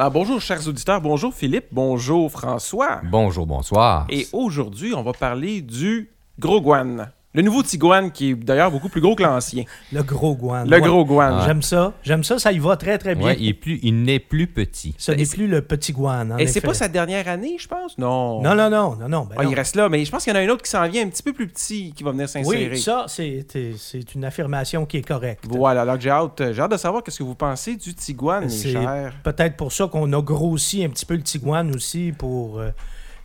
[0.00, 3.02] Alors bonjour chers auditeurs, bonjour Philippe, bonjour François.
[3.04, 4.06] Bonjour, bonsoir.
[4.08, 7.12] Et aujourd'hui, on va parler du gros guan.
[7.32, 9.62] Le nouveau Tiguan qui est d'ailleurs beaucoup plus gros que l'ancien.
[9.92, 10.64] Le gros guan.
[10.68, 10.80] Le Ouais.
[10.80, 11.44] gros guan.
[11.46, 11.92] J'aime ça.
[12.02, 12.40] J'aime ça.
[12.40, 13.26] Ça y va très, très bien.
[13.28, 14.94] Ouais, il est plus, il n'est plus petit.
[14.98, 16.32] Ce n'est plus le petit guan.
[16.32, 17.96] en Et c'est pas sa dernière année, je pense?
[17.98, 18.42] Non.
[18.42, 18.96] Non, non, non.
[18.96, 19.50] non, non, ben Ah, non.
[19.50, 21.04] il reste là, mais je pense qu'il y en a un autre qui s'en vient
[21.04, 22.68] un petit peu plus petit qui va venir s'insérer.
[22.70, 23.46] Oui, ça, c'est
[23.78, 25.44] c'est une affirmation qui est correcte.
[25.48, 28.72] Voilà, alors j'ai hâte, j'ai hâte de savoir qu'est-ce que vous pensez du Tiguan, C'est
[28.72, 29.14] chers.
[29.22, 32.70] peut-être pour ça qu'on a grossi un petit peu le Tiguan aussi pour euh,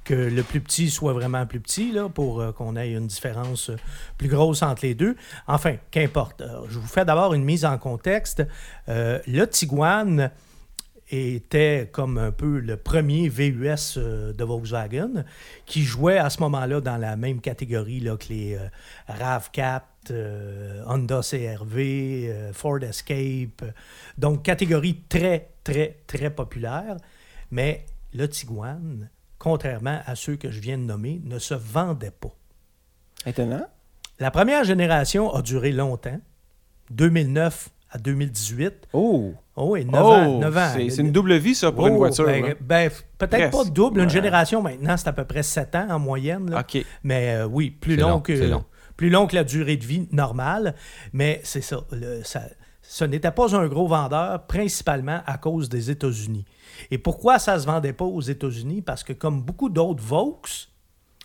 [0.05, 3.75] que le plus petit soit vraiment plus petit, pour euh, qu'on ait une différence euh,
[4.17, 5.15] plus grosse entre les deux.
[5.47, 6.41] Enfin, qu'importe.
[6.41, 8.43] Euh, je vous fais d'abord une mise en contexte.
[8.87, 10.31] Le Tiguan
[11.11, 15.23] était comme un peu le premier VUS de Volkswagen
[15.65, 18.67] qui jouait à ce moment-là dans la même catégorie que les euh,
[19.09, 19.81] RAV4,
[20.11, 23.63] euh, Honda CRV, Ford Escape.
[24.17, 26.97] Donc, catégorie très, très, très populaire.
[27.51, 32.33] Mais le Tiguan, contrairement à ceux que je viens de nommer, ne se vendait pas.
[33.25, 33.65] Étonnant.
[34.19, 36.19] La première génération a duré longtemps,
[36.91, 38.87] 2009 à 2018.
[38.93, 39.33] Oh!
[39.57, 40.07] Oh, et 9 oh!
[40.07, 40.39] ans.
[40.39, 40.69] 9 ans.
[40.73, 42.25] c'est, c'est une double vie, ça, pour une Oh, voiture.
[42.25, 43.99] ben, ben, peut-être pas double.
[43.99, 44.11] Une Ouais.
[44.11, 46.49] génération maintenant, c'est à peu près 7 ans en moyenne.
[46.49, 46.59] là.
[46.61, 46.83] OK.
[47.03, 48.65] Mais euh, oui, plus long, long, que c'est long.
[48.97, 50.75] plus long que la durée de vie normale.
[51.13, 52.43] Mais c'est ça, le- ça-
[52.87, 56.45] Ce n'était pas un gros vendeur, principalement à cause des États-Unis.
[56.91, 58.81] Et pourquoi ça ne se vendait pas aux États-Unis?
[58.81, 60.41] Parce que comme beaucoup d'autres Vaux,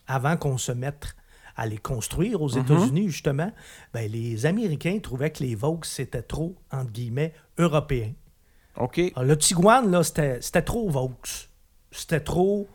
[0.07, 1.15] avant qu'on se mette
[1.57, 2.61] à les construire aux Mhm.
[2.65, 3.53] États-Unis, justement,
[3.93, 8.13] ben, les Américains trouvaient que les Vaux, c'était trop, entre guillemets, européens.
[8.77, 8.99] OK.
[9.15, 11.13] Alors, le Tiguan, là, c'était c'était trop Vaux.
[11.91, 12.69] C'était trop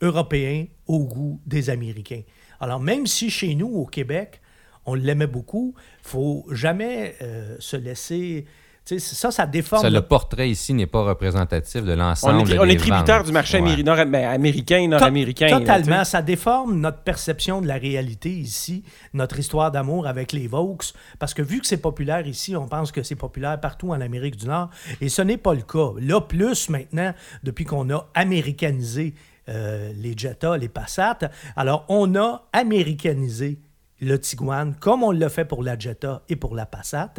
[0.00, 2.22] européen au goût des Américains.
[2.60, 4.40] Alors, même si chez nous, au Québec,
[4.86, 8.46] on l'aimait beaucoup, faut jamais euh, se laisser.
[8.86, 9.82] Tu sais, ça, ça déforme.
[9.82, 13.26] Ça, le portrait ici n'est pas représentatif de l'ensemble On est, on est tributaire ventes.
[13.26, 13.82] du marché Ouais.
[13.82, 15.48] nord- ben, américain, nord-américain.
[15.48, 16.04] là, Totalement.
[16.04, 16.10] sais.
[16.12, 20.78] Ça déforme notre perception de la réalité ici, notre histoire d'amour avec les Vaux,
[21.18, 24.36] parce que vu que c'est populaire ici, on pense que c'est populaire partout en Amérique
[24.36, 24.70] du Nord,
[25.00, 25.90] et ce n'est pas le cas.
[26.00, 29.14] Là, plus maintenant, depuis qu'on a américanisé
[29.48, 31.18] euh, les Jetta, les Passat,
[31.56, 33.58] alors on a américanisé
[34.00, 37.14] le Tiguan, comme on l'a fait pour la Jetta et pour la Passat.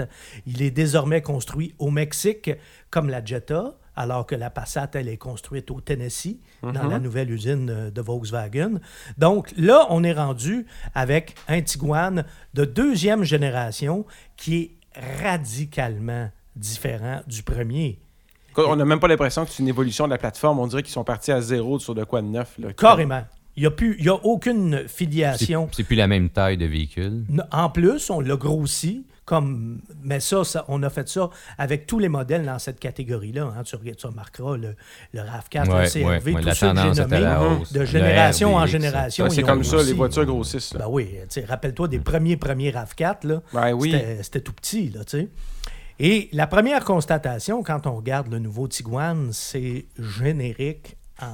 [0.46, 2.52] Il est désormais construit au Mexique
[2.90, 7.32] comme la Jetta, alors que la Passat, elle est construite au Tennessee, dans la nouvelle
[7.32, 8.80] usine euh, de Volkswagen.
[9.18, 12.24] Donc là, on est rendu avec un Tiguan
[12.54, 14.06] de deuxième génération
[14.36, 18.00] qui est radicalement différent du premier.
[18.56, 20.60] On n'a même pas l'impression que c'est une évolution de la plateforme.
[20.60, 22.58] On dirait qu'ils sont partis à zéro sur de quoi de neuf.
[22.58, 22.74] Là.
[22.74, 23.24] Carrément.
[23.57, 25.68] Il n'y a, plus- il y a aucune filiation.
[25.72, 27.25] c'est plus la même taille de véhicule.
[27.51, 31.97] En plus, on l'a grossi, comme, mais ça, ça, on a fait ça avec tous
[32.00, 33.51] les modèles dans cette catégorie-là.
[33.57, 33.63] hein.
[33.63, 33.75] Tu,
[34.06, 34.75] remarqueras le,
[35.12, 37.73] le RAV4, Ouais, le CRV, ouais, la ceux que j'ai hausse.
[37.73, 39.29] de génération en génération.
[39.29, 39.94] C'est comme ça, les grossi.
[39.94, 40.74] voitures grossissent.
[40.75, 40.81] là.
[40.81, 41.09] Ben oui,
[41.47, 43.41] rappelle-toi des premiers premiers RAV4, là.
[43.53, 43.91] Ben oui.
[44.22, 45.29] C'était- tout petit, là, tu sais.
[46.00, 51.34] Et la première constatation, quand on regarde le nouveau Tiguan, c'est générique en.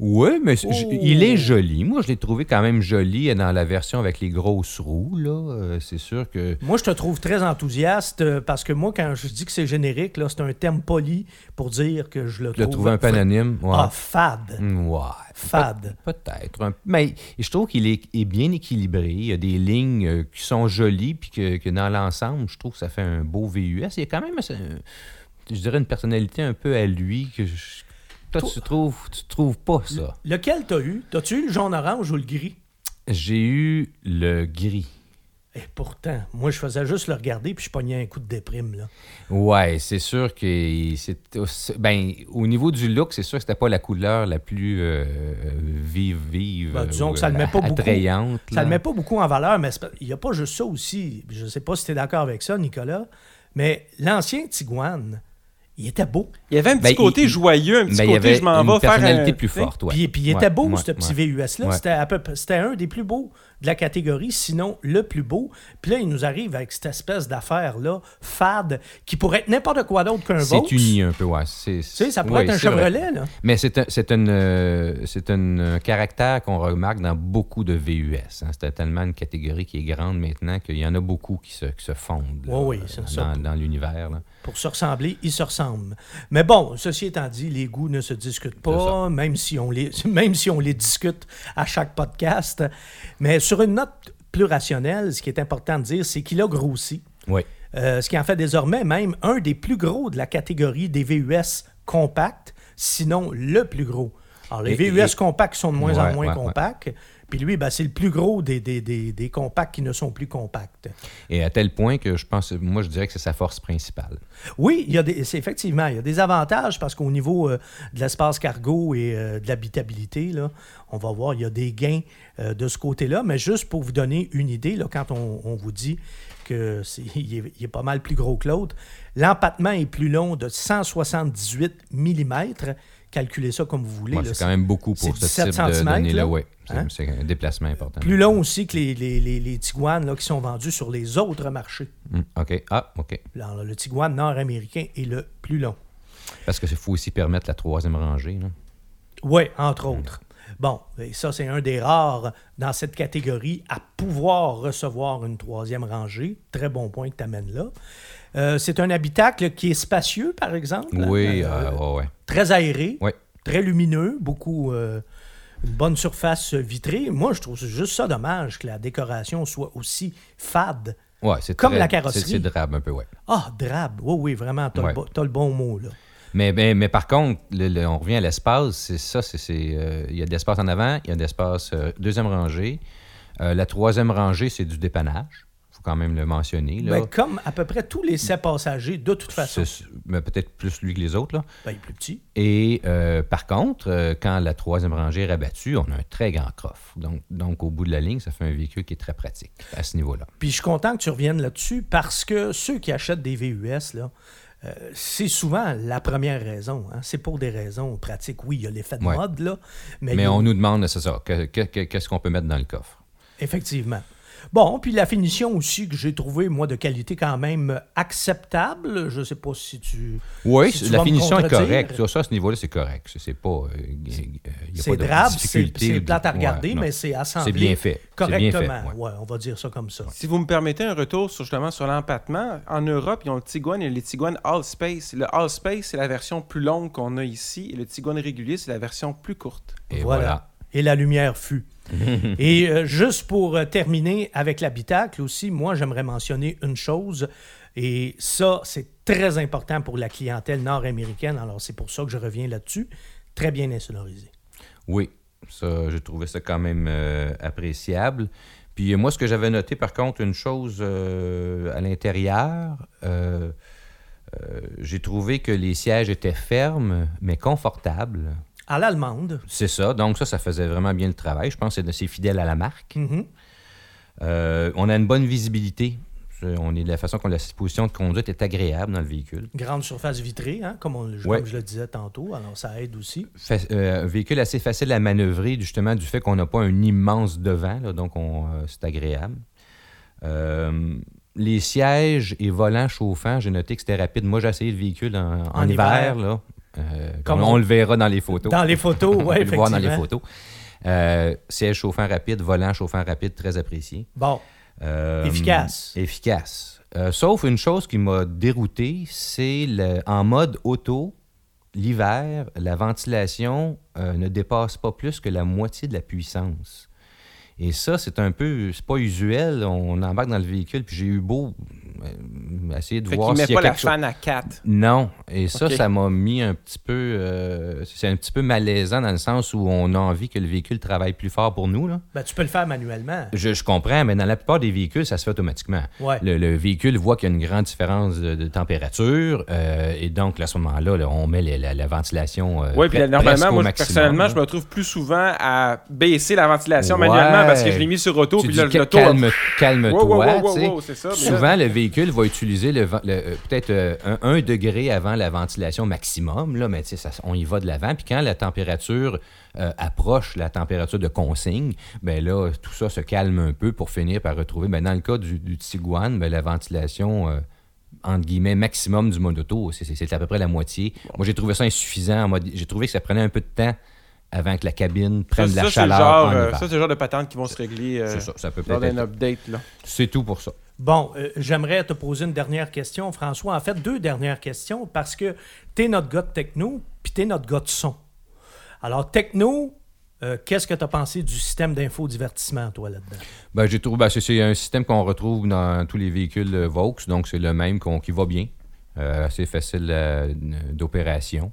[0.00, 0.70] Oui, mais Oh.
[0.90, 1.84] il est joli.
[1.84, 5.16] Moi, je l'ai trouvé quand même joli dans la version avec les grosses roues.
[5.16, 5.30] là.
[5.30, 6.56] Euh, C'est sûr que.
[6.62, 9.68] Moi, je te trouve très enthousiaste euh, parce que moi, quand je dis que c'est
[9.68, 12.88] générique, là, c'est un terme poli pour dire que je le Tu l'as trouve...
[12.88, 13.58] un peu anonyme.
[13.62, 13.70] Ouais.
[13.72, 14.58] Ah, fade.
[14.60, 14.98] Ouais.
[15.34, 15.96] Fade.
[16.04, 16.62] Peut- Peut-être.
[16.62, 19.10] un- Mais je trouve qu'il est, est bien équilibré.
[19.10, 22.58] Il y a des lignes euh, qui sont jolies, puis que, que dans l'ensemble, je
[22.58, 23.86] trouve que ça fait un beau VUS.
[23.96, 24.78] Il y a quand même, euh,
[25.50, 27.84] je dirais, une personnalité un peu à lui que je-
[28.40, 30.14] toi, Toi- tu trouves, tu trouves pas ça.
[30.24, 31.02] Lequel t'as eu?
[31.10, 32.56] T'as-tu eu le jaune-orange ou le gris?
[33.08, 34.86] J'ai eu le gris.
[35.56, 38.74] Et pourtant, moi, je faisais juste le regarder puis je pognais un coup de déprime,
[38.74, 38.88] là.
[39.30, 43.68] Ouais, c'est sûr que c'est ben au niveau du look, c'est sûr que c'était pas
[43.68, 45.04] la couleur la plus euh,
[45.62, 47.82] vive vive Ben, disons que ça le met pas beaucoup.
[47.82, 47.92] Ça
[48.56, 48.62] là.
[48.64, 49.70] le met pas beaucoup en valeur, mais
[50.00, 51.24] il n'y a pas juste ça aussi.
[51.30, 53.06] Je sais pas si tu es d'accord avec ça, Nicolas,
[53.54, 55.20] mais l'ancien Tiguan,
[55.76, 56.30] il était beau.
[56.50, 58.28] Il y avait un petit Ben, côté il- joyeux, un petit Ben, il y côté
[58.28, 59.34] avait je m'en une vais faire personnalité un...
[59.34, 59.88] plus forte, ouais.
[59.94, 61.26] Puis, puis il Ouais, était beau, ouais, ce petit ouais.
[61.26, 61.66] VUS-là.
[61.66, 61.72] Ouais.
[61.74, 65.22] C'était, à peu près- c'était un des plus beaux de la catégorie, sinon le plus
[65.22, 65.50] beau.
[65.82, 70.04] Puis là, il nous arrive avec cette espèce d'affaire-là, fade, qui pourrait être n'importe quoi
[70.04, 70.64] d'autre qu'un Vaux.
[70.68, 71.42] C'est uni un peu, ouais.
[71.46, 72.84] C'est, Tu sais, ça pourrait ouais, être un c'est vrai.
[72.84, 73.24] Chevrolet, là.
[73.42, 77.72] Mais c'est un, c'est une, euh, c'est un euh, caractère qu'on remarque dans beaucoup de
[77.72, 78.16] VUS.
[78.42, 78.48] hein.
[78.52, 81.66] C'était tellement une catégorie qui est grande maintenant qu'il y en a beaucoup qui se,
[81.66, 83.32] qui se fondent là, Oui, oui, c'est ça.
[83.34, 84.10] dans, dans l'univers.
[84.44, 85.96] Pour se ressembler, ils se ressemblent.
[86.30, 89.90] Mais bon, ceci étant dit, les goûts ne se discutent pas, même si, on les,
[90.04, 91.26] même si on les discute
[91.56, 92.62] à chaque podcast.
[93.20, 96.46] Mais sur une note plus rationnelle, ce qui est important de dire, c'est qu'il a
[96.46, 97.02] grossi.
[97.26, 97.40] Oui.
[97.74, 101.04] Euh, ce qui en fait désormais même un des plus gros de la catégorie des
[101.04, 104.12] VUS compact, sinon le plus gros.
[104.50, 106.94] Alors, les Et- VUS et- compacts sont de moins en moins ouais, ouais.
[107.34, 110.12] Puis lui, ben, c'est le plus gros des, des, des, des compacts qui ne sont
[110.12, 110.88] plus compacts.
[111.28, 114.20] Et à tel point que je pense, moi, je dirais que c'est sa force principale.
[114.56, 117.58] Oui, il y a des, effectivement, il y a des avantages parce qu'au niveau euh,
[117.92, 120.52] de l'espace cargo et euh, de l'habitabilité, là,
[120.92, 122.02] on va voir, il y a des gains
[122.38, 123.24] euh, de ce côté-là.
[123.24, 125.98] Mais juste pour vous donner une idée, là, quand on, on vous dit
[126.44, 128.76] que c'est, il, est, il est pas mal plus gros que l'autre,
[129.16, 132.44] l'empattement est plus long de 178 mm.
[133.14, 134.16] Calculez ça comme vous voulez.
[134.16, 136.22] Ouais, c'est quand même beaucoup pour ce 17 type de données-là.
[136.22, 136.26] là.
[136.26, 136.86] Oui, c'est Hein?
[136.90, 138.00] c'est un déplacement important.
[138.00, 141.16] plus long aussi que les, les, les, les Tiguan là, qui sont vendus sur les
[141.16, 141.88] autres marchés.
[142.12, 142.64] Hum, OK.
[142.70, 143.20] Ah, OK.
[143.36, 145.76] Alors, le Tiguan nord-américain est le plus long.
[146.44, 148.36] Parce qu'il faut aussi permettre la troisième rangée.
[149.22, 150.20] Oui, entre autres.
[150.60, 155.84] Bon, et ça, c'est un des rares dans cette catégorie à pouvoir recevoir une troisième
[155.84, 156.36] rangée.
[156.52, 157.64] Très bon point que tu amènes là.
[158.36, 160.96] Euh, c'est un habitacle qui est spacieux, par exemple.
[161.08, 162.08] Oui, Euh, euh, ouais, ouais.
[162.26, 163.14] Très aéré, Ouais.
[163.44, 164.72] très lumineux, beaucoup.
[164.72, 165.00] euh,
[165.66, 167.08] une bonne surface vitrée.
[167.08, 170.94] Moi, je trouve juste ça dommage que la décoration soit aussi fade.
[171.22, 172.32] Ouais, c'est Comme très- la carrosserie.
[172.32, 173.06] C'est drabe un peu, ouais.
[173.28, 173.98] Ah, drabe.
[174.02, 174.94] Oui, oui, vraiment, tu as, Ouais.
[175.16, 175.88] le bon mot, là.
[176.34, 180.04] Mais, mais, mais par contre, le- le- on revient à l'espace, c'est ça, c'est, euh,
[180.10, 182.80] il y a de l'espace en avant, il y a de l'espace euh, deuxième rangée.
[183.40, 185.46] Euh, la troisième rangée, c'est du dépannage.
[185.72, 186.80] Il faut quand même le mentionner.
[186.80, 187.00] Là.
[187.00, 189.62] Ben, comme à peu près tous les sept passagers, de toute façon.
[190.06, 191.34] Mais peut-être plus lui que les autres.
[191.36, 191.44] Là.
[191.64, 192.22] Ben, il est plus petit.
[192.36, 192.80] Et
[193.28, 196.92] par contre, quand la troisième rangée est rabattue, on a un très grand coffre.
[196.96, 199.50] Donc, donc, au bout de la ligne, ça fait un véhicule qui est très pratique
[199.76, 200.26] à ce niveau-là.
[200.38, 203.94] Puis je suis content que tu reviennes là-dessus parce que ceux qui achètent des VUS,
[203.94, 204.10] là,
[204.64, 206.86] euh, c'est souvent la première raison.
[206.92, 207.00] hein.
[207.02, 208.44] C'est pour des raisons pratiques.
[208.44, 209.16] Oui, il y a l'effet de Ouais.
[209.16, 209.58] mode, là.
[210.00, 212.58] Mais, il on nous demande, c'est ça, que- que- que- qu'est-ce qu'on peut mettre dans
[212.58, 213.02] le coffre?
[213.40, 214.02] Effectivement.
[214.52, 219.08] Bon, puis la finition aussi que j'ai trouvé, moi, de qualité quand même acceptable.
[219.10, 220.18] Je sais pas si tu...
[220.44, 221.96] Oui, Si tu la vas me finition est correcte.
[221.96, 223.10] Ça, ça, à ce niveau-là, c'est correct.
[223.16, 223.48] C'est- pas.
[223.48, 223.68] euh,
[224.74, 228.00] C'est drabe, c'est plate à regarder, ouais, mais c'est assemblé C'est bien fait.
[228.18, 228.60] C'est bien correctement.
[228.60, 228.88] fait.
[228.96, 229.04] ouais.
[229.04, 230.04] Ouais, on va dire ça comme ça.
[230.12, 233.42] Si vous me permettez un retour sur, justement sur l'empattement, en Europe, ils ont le
[233.42, 235.12] Tiguan et les Tiguan Allspace.
[235.14, 238.70] Le Allspace, c'est la version plus longue qu'on a ici, et le Tiguan régulier, c'est
[238.70, 239.74] la version plus courte.
[239.90, 240.20] Et Voilà.
[240.22, 240.48] voilà.
[240.72, 241.64] Et la lumière fut.
[242.38, 247.28] Et euh, juste pour euh, terminer avec l'habitacle aussi, moi, j'aimerais mentionner une chose.
[247.76, 251.38] Et ça, c'est très important pour la clientèle nord-américaine.
[251.38, 252.88] Alors, c'est pour ça que je reviens là-dessus.
[253.34, 254.30] Très bien insonorisé.
[254.86, 255.10] Oui,
[255.48, 258.28] ça, j'ai trouvé ça quand même euh, appréciable.
[258.74, 262.76] Puis moi, ce que j'avais noté, par contre, une chose à l'intérieur,
[264.78, 268.34] j'ai trouvé que les sièges étaient fermes, mais confortables.
[268.66, 269.40] À l'allemande.
[269.46, 269.92] C'est ça.
[269.94, 271.50] Donc ça, ça faisait vraiment bien le travail.
[271.50, 272.96] Je pense que c'est- fidèle à la marque.
[272.96, 273.24] Mhm.
[274.22, 275.98] Euh, on a une bonne visibilité.
[276.42, 279.48] On est de la façon qu'on la position de conduite est agréable dans le véhicule.
[279.54, 281.38] Grande surface vitrée, hein, comme, on- Ouais.
[281.38, 282.34] comme je le disais tantôt.
[282.34, 283.26] Alors, ça aide aussi.
[283.34, 286.82] Fa- euh, un véhicule assez facile à manœuvrer, justement, du fait qu'on n'a pas un
[286.82, 289.36] immense devant, là, donc on, euh, c'est agréable.
[291.36, 294.24] Les sièges et volants chauffants, j'ai noté que c'était rapide.
[294.24, 296.14] Moi, j'ai essayé le véhicule en, en En hiver, hiver.
[296.16, 296.40] là.
[296.78, 298.50] Euh, Comme on, on- le verra dans les photos.
[298.50, 299.56] Dans les photos, oui, peut le effectivement.
[299.56, 300.20] voir dans les photos.
[300.86, 304.06] Euh, siège chauffant rapide, volant chauffant rapide, très apprécié.
[304.16, 304.40] Bon,
[304.82, 305.92] Euh, Efficace.
[305.96, 306.80] Efficace.
[307.10, 309.66] Sauf une chose qui m'a dérouté, c'est
[310.06, 311.14] en mode auto,
[311.74, 316.88] l'hiver, la ventilation ne dépasse pas plus que la moitié de la puissance.
[317.58, 319.64] Et ça, c'est un peu, c'est pas usuel.
[319.64, 321.54] On embarque dans le véhicule, puis j'ai eu beau
[322.04, 323.80] euh, essayer de Fait voir s'il y a pas la chose.
[323.90, 324.62] fan à 4.
[324.66, 326.92] Non, et ça, ça m'a mis un petit peu.
[326.92, 330.46] euh, c'est un petit peu malaisant dans le sens où on a envie que le
[330.46, 331.86] véhicule travaille plus fort pour nous.
[331.88, 332.00] Là.
[332.14, 333.26] ben, tu peux le faire manuellement.
[333.32, 335.82] Je, je comprends, mais dans la plupart des véhicules, ça se fait automatiquement.
[336.00, 336.18] Ouais.
[336.22, 340.10] Le, le véhicule voit qu'il y a une grande différence de, de température, euh, et
[340.10, 342.64] donc à ce moment-là, là, on met les- la, la ventilation.
[342.64, 344.28] euh, Oui, puis normalement, moi, maximum, personnellement, là.
[344.30, 347.08] je me trouve plus souvent à baisser la ventilation Ouais.
[347.08, 348.98] manuellement parce que je l'ai mis sur auto, puis là, l'auto...
[348.98, 350.00] calme, calme-toi.
[351.14, 355.86] Souvent, le véhicule va utiliser le, le- euh, peut-être euh, un, degré avant la ventilation
[355.86, 356.82] maximum, là, mais
[357.24, 357.94] on y va de l'avant.
[357.94, 359.18] Puis quand la température
[359.58, 361.72] euh, approche la température de consigne,
[362.02, 364.68] ben là, tout ça se calme un peu pour finir par retrouver.
[364.68, 367.28] Ben, dans le cas du, du Tiguan, ben, la ventilation.
[368.02, 370.92] entre guillemets, maximum du mode auto, c'est- à peu près la moitié.
[371.16, 372.30] Moi, j'ai trouvé ça insuffisant.
[372.52, 373.74] J'ai trouvé que ça prenait un peu de temps
[374.34, 376.58] avant que la cabine prenne de la ça, le chaleur genre, en euh, hiver.
[376.58, 378.62] ça, c'est le genre de patente qui vont se régler euh, C'est ça, ça peut
[378.66, 379.48] lors peut-être d'un être- update.
[379.48, 379.60] Là.
[379.84, 380.52] C'est tout pour ça.
[380.78, 383.54] Bon, euh, j'aimerais te poser une dernière question, François.
[383.56, 385.36] En fait, deux dernières questions, parce que
[385.74, 387.94] tu es notre gars de techno, puis tu es notre gars de son.
[388.82, 389.72] Alors, techno,
[390.22, 393.16] euh, qu'est-ce que tu as pensé du système d'infodivertissement, toi, là-dedans?
[393.54, 396.96] Ben, j'ai trouvé, ben, c'est- c'est un système qu'on retrouve dans tous les véhicules Vaux,
[397.06, 398.46] donc c'est le même qu'on- qui va bien,
[398.98, 400.32] euh, assez facile euh,
[400.72, 401.52] d'opération.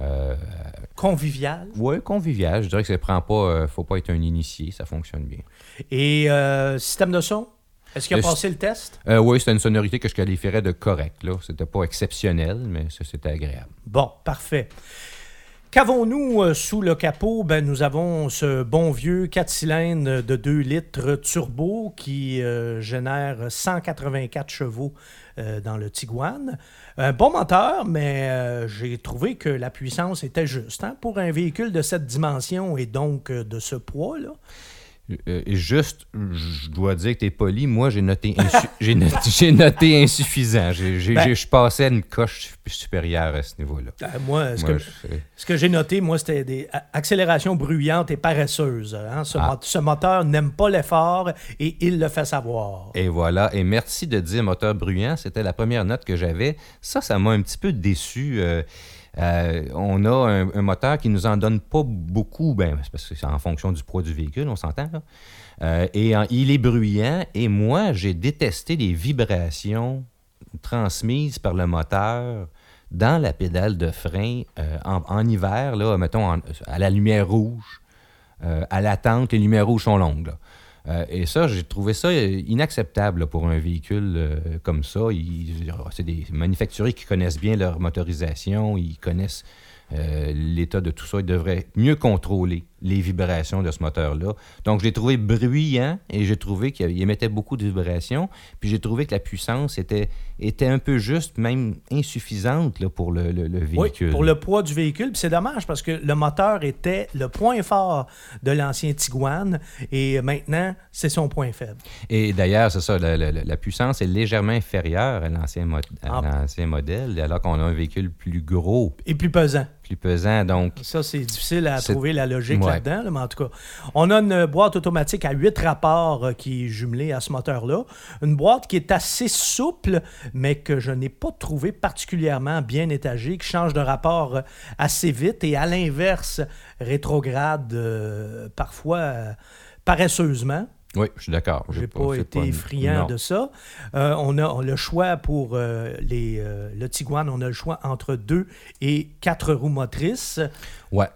[0.00, 0.34] Euh,
[0.96, 1.68] Convivial?
[1.76, 2.62] oui, convivial.
[2.62, 3.34] Je dirais que ça prend pas.
[3.34, 5.40] euh, faut pas être un initié, ça fonctionne bien.
[5.90, 7.48] Et euh, système de son?
[7.94, 8.98] Est-ce qu'il a Le- passé le test?
[9.06, 11.22] Oui, c'était une sonorité que je qualifierais de correcte.
[11.22, 13.68] Là, c'était pas exceptionnel, mais ça, c'était agréable.
[13.86, 14.68] Bon, parfait.
[15.70, 17.42] Qu'avons-nous sous le capot?
[17.42, 23.50] Ben, nous avons ce bon vieux 4 cylindres de 2 litres turbo qui euh, génère
[23.50, 24.94] 184 chevaux
[25.38, 26.58] euh, dans le Tiguan.
[26.96, 30.84] Un bon moteur, mais euh, j'ai trouvé que la puissance était juste.
[30.84, 34.30] hein, Pour un véhicule de cette dimension et donc euh, de ce poids, là.
[34.30, 34.32] Euh,
[35.26, 37.66] et juste, je dois dire que tu es poli.
[37.66, 38.34] Moi, j'ai noté,
[38.80, 38.94] j'ai
[39.52, 40.70] noté, insuffisant.
[40.70, 43.90] Ben- je passais à une coche sup- supérieure à ce niveau-là.
[44.02, 44.76] Euh, moi, ce Moi,
[45.46, 48.94] que, j'ai noté, moi, c'était des accélérations bruyantes et paresseuses.
[48.94, 49.24] hein.
[49.24, 49.58] Ce, Ah.
[49.60, 51.30] ce moteur n'aime pas l'effort
[51.60, 52.90] et il le fait savoir.
[52.94, 53.54] Et voilà.
[53.54, 55.16] Et merci de dire moteur bruyant.
[55.18, 56.56] C'était la première note que j'avais.
[56.80, 58.36] Ça, ça m'a un petit peu déçu.
[58.40, 58.62] Euh,
[59.18, 62.54] euh, on a un, moteur qui nous en donne pas beaucoup.
[62.54, 64.90] Ben, parce que c'est en fonction du poids du véhicule, on s'entend.
[65.62, 67.24] Euh, et il est bruyant.
[67.34, 70.04] Et moi, j'ai détesté les vibrations
[70.62, 72.48] transmises par le moteur
[72.90, 77.80] dans la pédale de frein euh, en, hiver, là, mettons à la lumière rouge.
[78.68, 80.34] À l'attente, les lumières rouges sont longues.
[80.86, 85.08] Euh, et ça, j'ai trouvé ça euh, inacceptable pour un véhicule euh, comme ça.
[85.10, 89.44] Ils- C'est des manufacturiers qui connaissent bien leur motorisation, ils connaissent
[89.92, 91.20] euh, l'état de tout ça.
[91.20, 94.34] Ils devraient mieux contrôler les vibrations de ce moteur-là.
[94.64, 98.28] Donc, je l'ai trouvé bruyant et j'ai trouvé qu'il émettait beaucoup de vibrations.
[98.60, 103.10] Puis j'ai trouvé que la puissance était, était un peu juste, même insuffisante là, pour
[103.10, 104.10] le, le- le Oui, véhicule.
[104.10, 105.08] pour le poids du véhicule.
[105.12, 108.06] Puis c'est dommage parce que le moteur était le point fort
[108.42, 109.58] de l'ancien Tiguan
[109.90, 111.78] et maintenant, c'est son point faible.
[112.10, 115.80] Et d'ailleurs, c'est ça, la, la- la puissance est légèrement inférieure à l'ancien, mo- à
[116.02, 116.20] Ah.
[116.40, 119.66] l'ancien modèle, alors qu'on a un véhicule plus gros, Et plus pesant.
[119.84, 120.44] Plus pesant.
[120.44, 122.72] Donc, Ça, c'est difficile à trouver la logique Ouais.
[122.72, 123.50] là-dedans, là, mais en tout cas,
[123.94, 127.84] on a une boîte automatique à 8 rapports euh, qui est jumelée à ce moteur-là.
[128.22, 130.00] Une boîte qui est assez souple,
[130.32, 134.40] mais que je n'ai pas trouvé particulièrement bien étagée, qui change de rapport euh,
[134.78, 136.40] assez vite et à l'inverse,
[136.80, 139.12] rétrograde euh, parfois
[139.84, 140.66] paresseusement.
[140.96, 141.64] Oui, je suis d'accord.
[141.70, 143.06] J'ai pas, c'est été une- friand non.
[143.06, 143.50] de ça.
[143.94, 147.46] Euh, on, a, on a le choix pour euh, les, euh, le Tiguan, on a
[147.46, 148.46] le choix entre deux
[148.80, 150.40] et quatre roues motrices.
[150.92, 151.08] Ouais.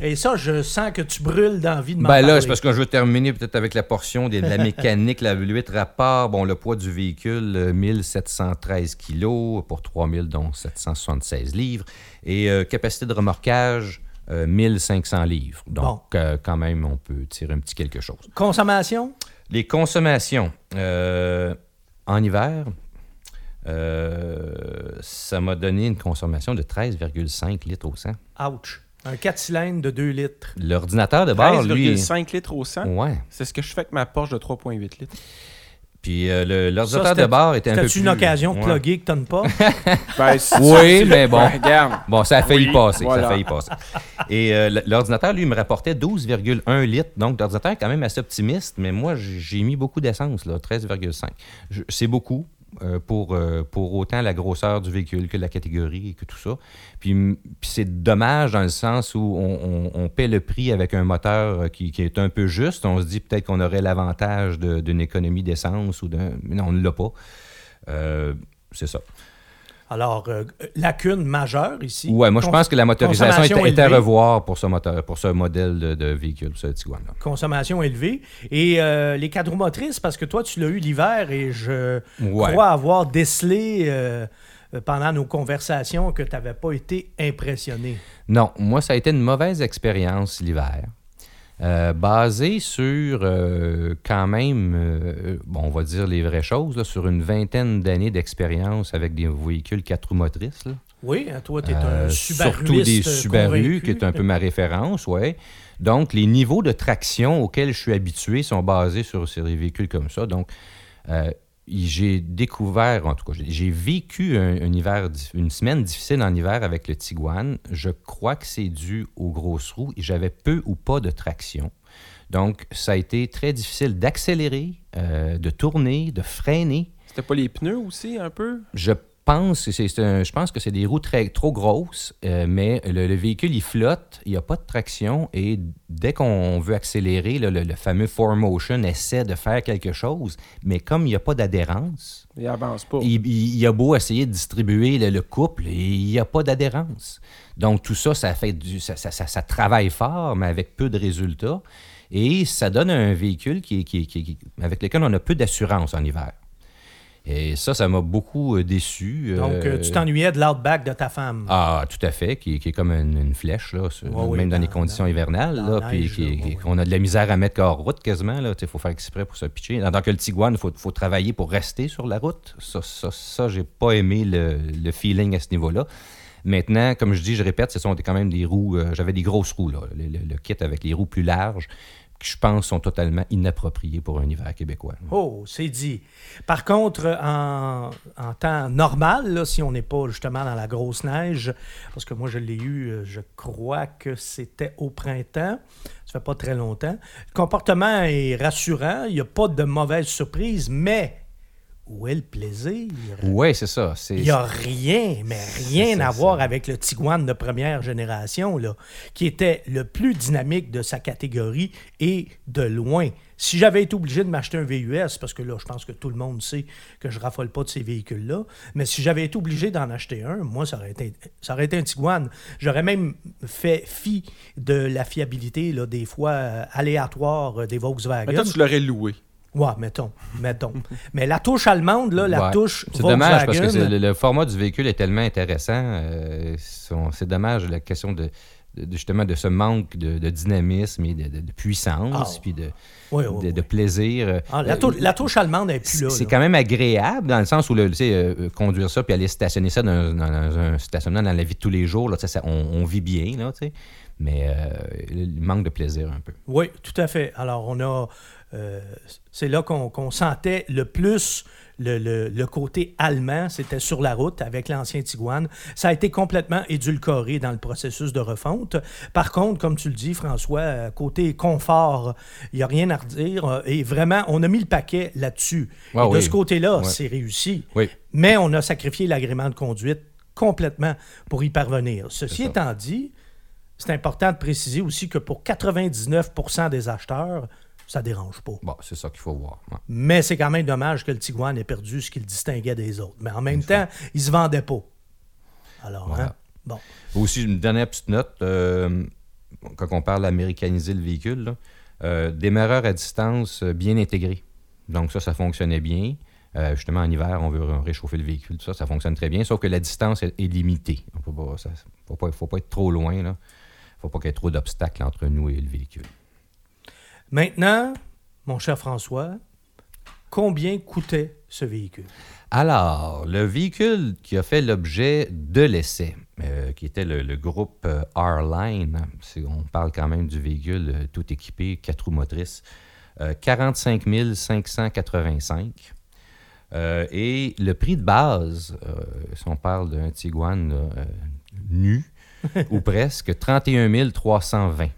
[0.00, 2.70] Et ça, je sens que tu brûles d'envie de m'en Ben là, c'est parce que
[2.70, 6.28] je veux terminer peut-être avec la portion de la mécanique, la 8 rapports.
[6.28, 11.84] Bon, le poids du véhicule, euh, 1713 kilos pour 3000, dont 776 livres.
[12.24, 15.62] Et capacité de remorquage, euh, 1500 livres.
[15.66, 18.18] Donc, euh, quand même, on peut tirer un petit quelque chose.
[18.34, 19.12] Consommation?
[19.50, 20.52] Les consommations.
[20.74, 21.54] euh,
[22.06, 22.66] en hiver,
[23.66, 24.54] euh,
[25.00, 28.12] ça m'a donné une consommation de 13,5 litres au 100.
[28.40, 28.82] Ouch.
[29.04, 30.54] Un 4 cylindres de 2 litres.
[30.56, 31.94] L'ordinateur de bord, lui...
[31.94, 32.86] 13,5 litres au 100.
[32.96, 33.18] Ouais.
[33.30, 35.16] C'est ce que je fais avec ma Porsche de 3,8 litres.
[36.02, 37.96] Puis euh, le- l'ordinateur de bord était un peu plus...
[38.00, 38.64] une occasion de Ouais.
[38.64, 39.42] plugger que t'as pas?
[40.18, 41.46] Ben, Oui, mais bon.
[41.48, 41.92] Regarde.
[42.08, 43.04] Bon, ça a failli Oui, passer.
[43.04, 43.70] Ça a failli passer.
[44.28, 47.10] Et euh, l'ordinateur, lui, me rapportait 12,1 litres.
[47.16, 51.28] Donc, l'ordinateur est quand même assez optimiste, mais moi, j'ai mis beaucoup d'essence, là, 13,5.
[51.70, 52.46] Je- C'est beaucoup
[53.06, 56.56] pour, euh, pour autant la grosseur du véhicule que la catégorie et que tout ça.
[57.00, 57.12] Puis,
[57.60, 61.04] puis c'est dommage dans le sens où on, on- on paie le prix avec un
[61.04, 62.86] moteur euh, qui, qui est un peu juste.
[62.86, 66.32] On se dit peut-être qu'on aurait l'avantage d'une économie d'essence ou d'un.
[66.42, 67.12] Mais non, on ne l'a pas.
[67.88, 68.34] Euh,
[68.72, 69.00] c'est ça.
[69.92, 70.44] Alors, euh,
[70.76, 72.08] lacune majeure ici.
[72.10, 75.18] Ouais, moi je pense que la motorisation est, est à revoir pour ce moteur, pour
[75.18, 77.12] ce modèle de, de véhicule, ce Tiguan-là.
[77.20, 78.22] Consommation élevée.
[78.50, 82.50] Et euh, les roues motrices, parce que toi, tu l'as eu l'hiver et je Ouais.
[82.52, 84.26] crois avoir décelé euh,
[84.84, 87.98] pendant nos conversations que tu n'avais pas été impressionné.
[88.28, 90.84] Non, moi ça a été une mauvaise expérience l'hiver.
[91.60, 96.82] Euh, basée sur euh, quand même, euh, bon, on va dire les vraies choses, là,
[96.82, 100.64] sur une vingtaine d'années d'expérience avec des véhicules quatre roues motrices.
[100.64, 100.72] là.
[101.04, 105.06] Oui, hein, toi, tu es un surtout des Subaru, qui est un peu ma référence,
[105.06, 105.36] ouais.
[105.78, 110.10] Donc, les niveaux de traction auxquels je suis habitué sont basés sur, des véhicules comme
[110.10, 110.26] ça.
[110.26, 110.48] Donc,
[111.68, 116.62] j'ai découvert, en tout cas, j'ai- vécu un, un hiver, une semaine difficile en hiver
[116.62, 117.58] avec le Tiguan.
[117.70, 121.70] Je crois que c'est dû aux grosses roues et j'avais peu ou pas de traction.
[122.30, 126.90] Donc, ça a été très difficile d'accélérer, euh, de tourner, de freiner.
[127.06, 128.62] C'était pas les pneus aussi, un peu?
[128.74, 128.92] Je
[129.24, 133.14] pense, c'est, je pense que c'est des roues très, trop grosses, euh, mais le, le
[133.14, 137.50] véhicule, il flotte, il n'y a pas de traction, et dès qu'on veut accélérer, là,
[137.50, 141.34] le, le fameux 4Motion essaie de faire quelque chose, mais comme il n'y a pas
[141.34, 142.98] d'adhérence, Il avance pas.
[143.02, 146.24] il, il- il a beau essayer de distribuer le, le couple, et il n'y a
[146.24, 147.20] pas d'adhérence.
[147.56, 150.90] Donc tout ça, ça fait du, ça, ça- ça- ça travaille fort, mais avec peu
[150.90, 151.62] de résultats.
[152.10, 155.94] Et ça donne un véhicule qui, qui- qui- qui- avec lequel on a peu d'assurance
[155.94, 156.32] en hiver.
[157.24, 159.34] Et ça, ça m'a beaucoup euh, déçu.
[159.36, 161.46] Donc, Euh, euh, tu t'ennuyais de l'outback de ta femme?
[161.48, 164.58] ah, tout à fait, qui, qui est comme une, une flèche, là, oui, même dans,
[164.60, 167.36] les conditions dans- hivernales, dans là, puis qui- ouais, qu'on a de la misère à
[167.36, 168.38] mettre hors route quasiment.
[168.60, 169.78] Il faut faire exprès pour se pitcher.
[169.78, 172.56] Dans que le Tiguan, il faut, faut travailler pour rester sur la route.
[172.58, 175.86] Ça, ça, ça j'ai pas aimé le, le feeling à ce niveau-là.
[176.44, 178.76] Maintenant, comme je dis, je répète, ce sont quand même des roues.
[178.76, 181.68] euh, J'avais des grosses roues, là, le, le- le kit avec les roues plus larges,
[182.22, 184.94] je pense sont totalement inappropriées pour un hiver québécois.
[185.10, 186.02] Oh, c'est dit.
[186.46, 191.04] Par contre, en, en temps normal, là, si on n'est pas justement dans la grosse
[191.04, 191.54] neige,
[191.94, 195.58] parce que moi je l'ai eu, euh, je crois que c'était au printemps,
[196.06, 196.96] ça fait pas très longtemps.
[197.28, 201.21] Le comportement est rassurant, il n'y a pas de mauvaise surprise, mais
[201.86, 202.88] où est le plaisir?
[203.24, 203.94] Oui, c'est ça.
[204.10, 206.10] Il n'y a rien, mais rien à ça.
[206.10, 208.76] voir avec le Tiguan de première génération, là,
[209.14, 213.08] qui était le plus dynamique de sa catégorie et de loin.
[213.36, 216.08] Si j'avais été obligé de m'acheter un VUS, parce que là, je pense que tout
[216.08, 216.66] le monde sait
[217.00, 218.44] que je raffole pas de ces véhicules-là,
[218.76, 221.76] mais si j'avais été obligé d'en acheter un, moi, ça aurait été, ça aurait été
[221.76, 222.30] un Tiguan.
[222.60, 224.24] J'aurais même fait fi
[224.56, 228.26] de la fiabilité, là, des fois euh, aléatoire euh, des Volkswagen.
[228.28, 229.14] Mais toi, tu l'aurais loué.
[229.54, 230.72] Ouais, mettons, mettons.
[231.12, 232.50] mais la touche allemande, là, la Ouais.
[232.52, 235.74] touche C'est dommage parce que le, le format du véhicule est tellement intéressant.
[235.76, 238.30] euh, c'est dommage la question de,
[238.90, 242.70] justement de ce manque de, de dynamisme et de, de- de puissance, Ah, puis de,
[243.10, 243.52] Oui, oui, de, oui.
[243.52, 244.40] de plaisir.
[244.50, 246.10] Ah, la, Euh, tou- la touche allemande n'est plus c'est là.
[246.10, 249.12] c'est quand même agréable dans le sens où le, tu sais, euh, conduire ça puis
[249.12, 252.08] aller stationner ça dans, dans- dans un stationnement dans la vie de tous les jours,
[252.08, 253.72] là, ça- on, on vit bien, là, tu sais.
[254.18, 254.54] mais euh,
[255.10, 256.32] il manque de plaisir un peu.
[256.46, 257.32] Oui, tout à fait.
[257.36, 258.08] Alors, on a.
[258.54, 258.80] euh,
[259.30, 261.44] c'est là qu'on sentait le plus
[261.78, 263.48] le, le- le côté allemand.
[263.48, 265.48] C'était sur la route avec l'ancien Tiguan.
[265.74, 268.76] Ça a été complètement édulcoré dans le processus de refonte.
[269.14, 272.14] Par contre, comme tu le dis, François, euh, côté confort,
[272.52, 273.44] il n'y a rien à redire.
[273.46, 275.70] Euh, Et vraiment, on a mis le paquet là-dessus.
[275.94, 276.84] Ah de ce côté-là, Ouais.
[276.84, 277.64] c'est réussi.
[277.74, 277.88] Oui.
[278.12, 280.00] Mais on a sacrifié l'agrément de conduite
[280.34, 280.94] complètement
[281.30, 282.06] pour y parvenir.
[282.10, 283.12] Ceci étant dit,
[283.78, 287.48] c'est important de préciser aussi que pour 99% des acheteurs,
[287.92, 288.52] ça dérange pas.
[288.62, 289.60] Bon, c'est ça qu'il faut voir.
[289.70, 289.76] ouais.
[289.88, 293.00] Mais c'est quand même dommage que le Tiguan ait perdu ce qui le distinguait des
[293.00, 293.16] autres.
[293.20, 294.80] Mais en même temps, il se vendait pas.
[295.82, 296.24] Alors, Voilà.
[296.24, 296.34] hein?
[296.64, 296.78] Bon.
[297.16, 299.04] Aussi, une dernière petite note, euh,
[299.76, 301.56] quand on parle d'américaniser le véhicule, là,
[302.04, 304.42] euh, démarreur à distance euh, bien intégré.
[304.88, 306.14] Donc ça, ça fonctionnait bien.
[306.56, 309.42] Euh, justement, en hiver, on veut réchauffer le véhicule, tout ça, ça fonctionne très bien,
[309.44, 311.04] sauf que la distance est, est limitée.
[311.14, 311.32] Il ne faut,
[312.16, 313.12] pas- faut pas être trop loin.
[313.14, 313.32] Il ne
[314.00, 316.06] faut pas qu'il y ait trop d'obstacles entre nous et le véhicule.
[317.32, 317.94] Maintenant,
[318.46, 319.36] mon cher François,
[320.28, 322.04] combien coûtait ce véhicule?
[322.50, 327.86] Alors, le véhicule qui a fait l'objet de l'essai, euh, qui était le, le groupe
[327.86, 332.62] euh, R-Line, c'est- on parle quand même du véhicule euh, tout équipé, quatre roues motrices,
[333.22, 334.02] euh, 45
[334.34, 335.94] 585.
[336.74, 338.76] Euh, et le prix de base,
[339.34, 340.90] si on parle d'un Tiguan
[341.70, 342.04] nu,
[342.70, 344.88] ou presque, 31 320.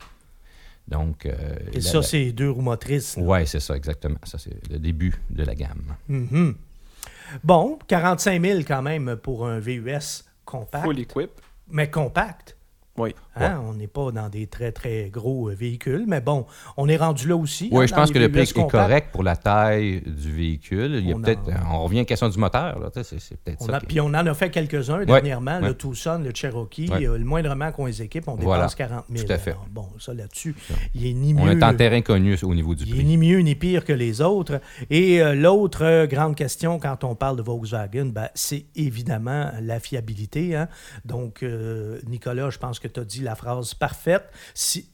[0.87, 1.33] Donc, euh,
[1.73, 3.16] Et la- ça, la- c'est deux roues motrices.
[3.18, 4.18] Ouais, c'est ça, exactement.
[4.25, 5.97] Ça, c'est le début de la gamme.
[6.09, 6.55] Mhm.
[7.42, 10.85] Bon, 45 000 quand même pour un VUS compact.
[10.85, 11.31] Full equip.
[11.70, 12.57] Mais compact.
[12.99, 13.14] Oui.
[13.37, 16.97] Hein, On n'est pas dans des très, très gros euh, véhicules, mais bon, on est
[16.97, 17.68] rendu là aussi.
[17.73, 20.97] Oui, hein, je pense que le prix est correct pour la taille du véhicule.
[21.01, 22.79] Il y a On peut-être, en- on revient à la question du moteur.
[22.79, 23.77] Là, tu sais, c'est, c'est peut-être On ça.
[23.77, 25.68] a- qui- Puis on en a fait quelques-uns dernièrement, ouais.
[25.68, 29.27] le Tucson, le Cherokee, euh, le moindrement qu'on les équipe, on dépasse Voilà, 40 000.
[29.27, 29.51] tout à fait.
[29.51, 30.55] Alors, bon, ça là-dessus,
[30.94, 33.05] il est ni on est en terrain connu au niveau du il est prix.
[33.05, 34.61] ni mieux ni pire que les autres.
[34.90, 39.81] Et euh, l'autre euh, grande question quand on parle de Volkswagen, ben, c'est évidemment la
[39.81, 40.55] fiabilité.
[40.57, 40.68] hein.
[41.05, 41.44] Donc,
[42.07, 44.24] Nicolas, je pense que tu as dit la phrase parfaite.
[44.54, 44.88] Si,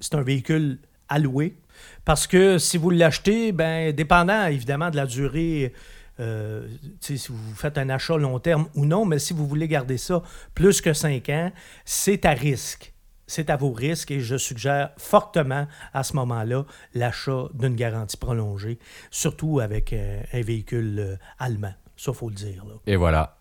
[0.00, 1.56] c'est un véhicule à louer.
[2.04, 5.72] Parce que si vous l'achetez, ben, dépendant évidemment de la durée,
[6.20, 6.66] euh,
[7.00, 10.22] si vous faites un achat long terme ou non, mais si vous voulez garder ça
[10.54, 11.52] plus que 5 ans,
[11.84, 12.92] c'est à risque.
[13.26, 16.64] C'est à vos risques et je suggère fortement à ce moment-là
[16.94, 18.78] l'achat d'une garantie prolongée,
[19.10, 21.72] surtout avec euh, un véhicule euh, allemand.
[21.96, 22.64] Ça, faut le dire.
[22.66, 22.74] là.
[22.86, 23.38] Et voilà.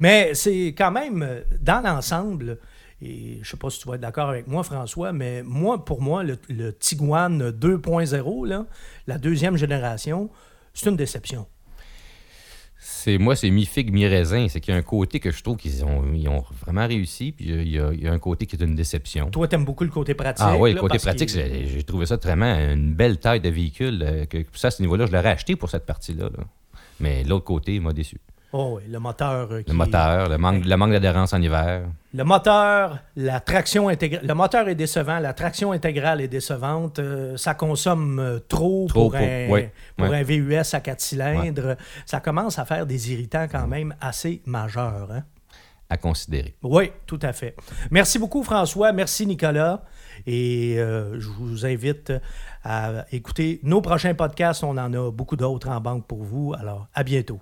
[0.00, 2.58] Mais c'est quand même, dans l'ensemble,
[3.04, 5.84] et je ne sais pas si tu vas être d'accord avec moi, François, mais moi,
[5.84, 8.66] pour moi, le, le Tiguan 2.0, là,
[9.06, 10.30] la deuxième génération,
[10.72, 11.46] c'est une déception.
[12.84, 14.46] C'est moi, c'est mi-figue, mi-raisin.
[14.48, 17.30] C'est qu'il y a un côté que je trouve qu'ils ont, ils ont vraiment réussi,
[17.32, 19.30] puis il y, a, il y a un côté qui est une déception.
[19.30, 20.44] Toi, t'aimes beaucoup le côté pratique.
[20.46, 24.02] Ah oui, le côté pratique, j'ai trouvé ça vraiment une belle taille de véhicule.
[24.02, 26.24] euh, que, ça, à ce niveau-là, je l'aurais acheté pour cette partie-là.
[26.24, 26.44] là.
[26.98, 28.18] Mais l'autre côté, il m'a déçu.
[28.54, 29.48] Oh oui, le moteur.
[29.50, 31.84] euh, Le moteur, le manque, le manque d'adhérence en hiver.
[32.12, 34.26] Le moteur, la traction intégrale.
[34.26, 36.98] Le moteur est décevant, la traction intégrale est décevante.
[36.98, 39.46] euh, ça consomme euh, trop, Trop pour, un,
[39.96, 41.76] pour VUS à 4 cylindres.
[42.04, 45.08] Ça commence à faire des irritants quand même assez majeurs.
[45.10, 45.22] hein.
[45.88, 46.54] à considérer.
[46.62, 47.56] Oui, tout à fait.
[47.90, 48.92] Merci beaucoup, François.
[48.92, 49.82] Merci, Nicolas.
[50.26, 52.12] Et euh, je vous invite
[52.64, 54.62] à écouter nos prochains podcasts.
[54.62, 56.52] On en a beaucoup d'autres en banque pour vous.
[56.58, 57.40] Alors, à bientôt.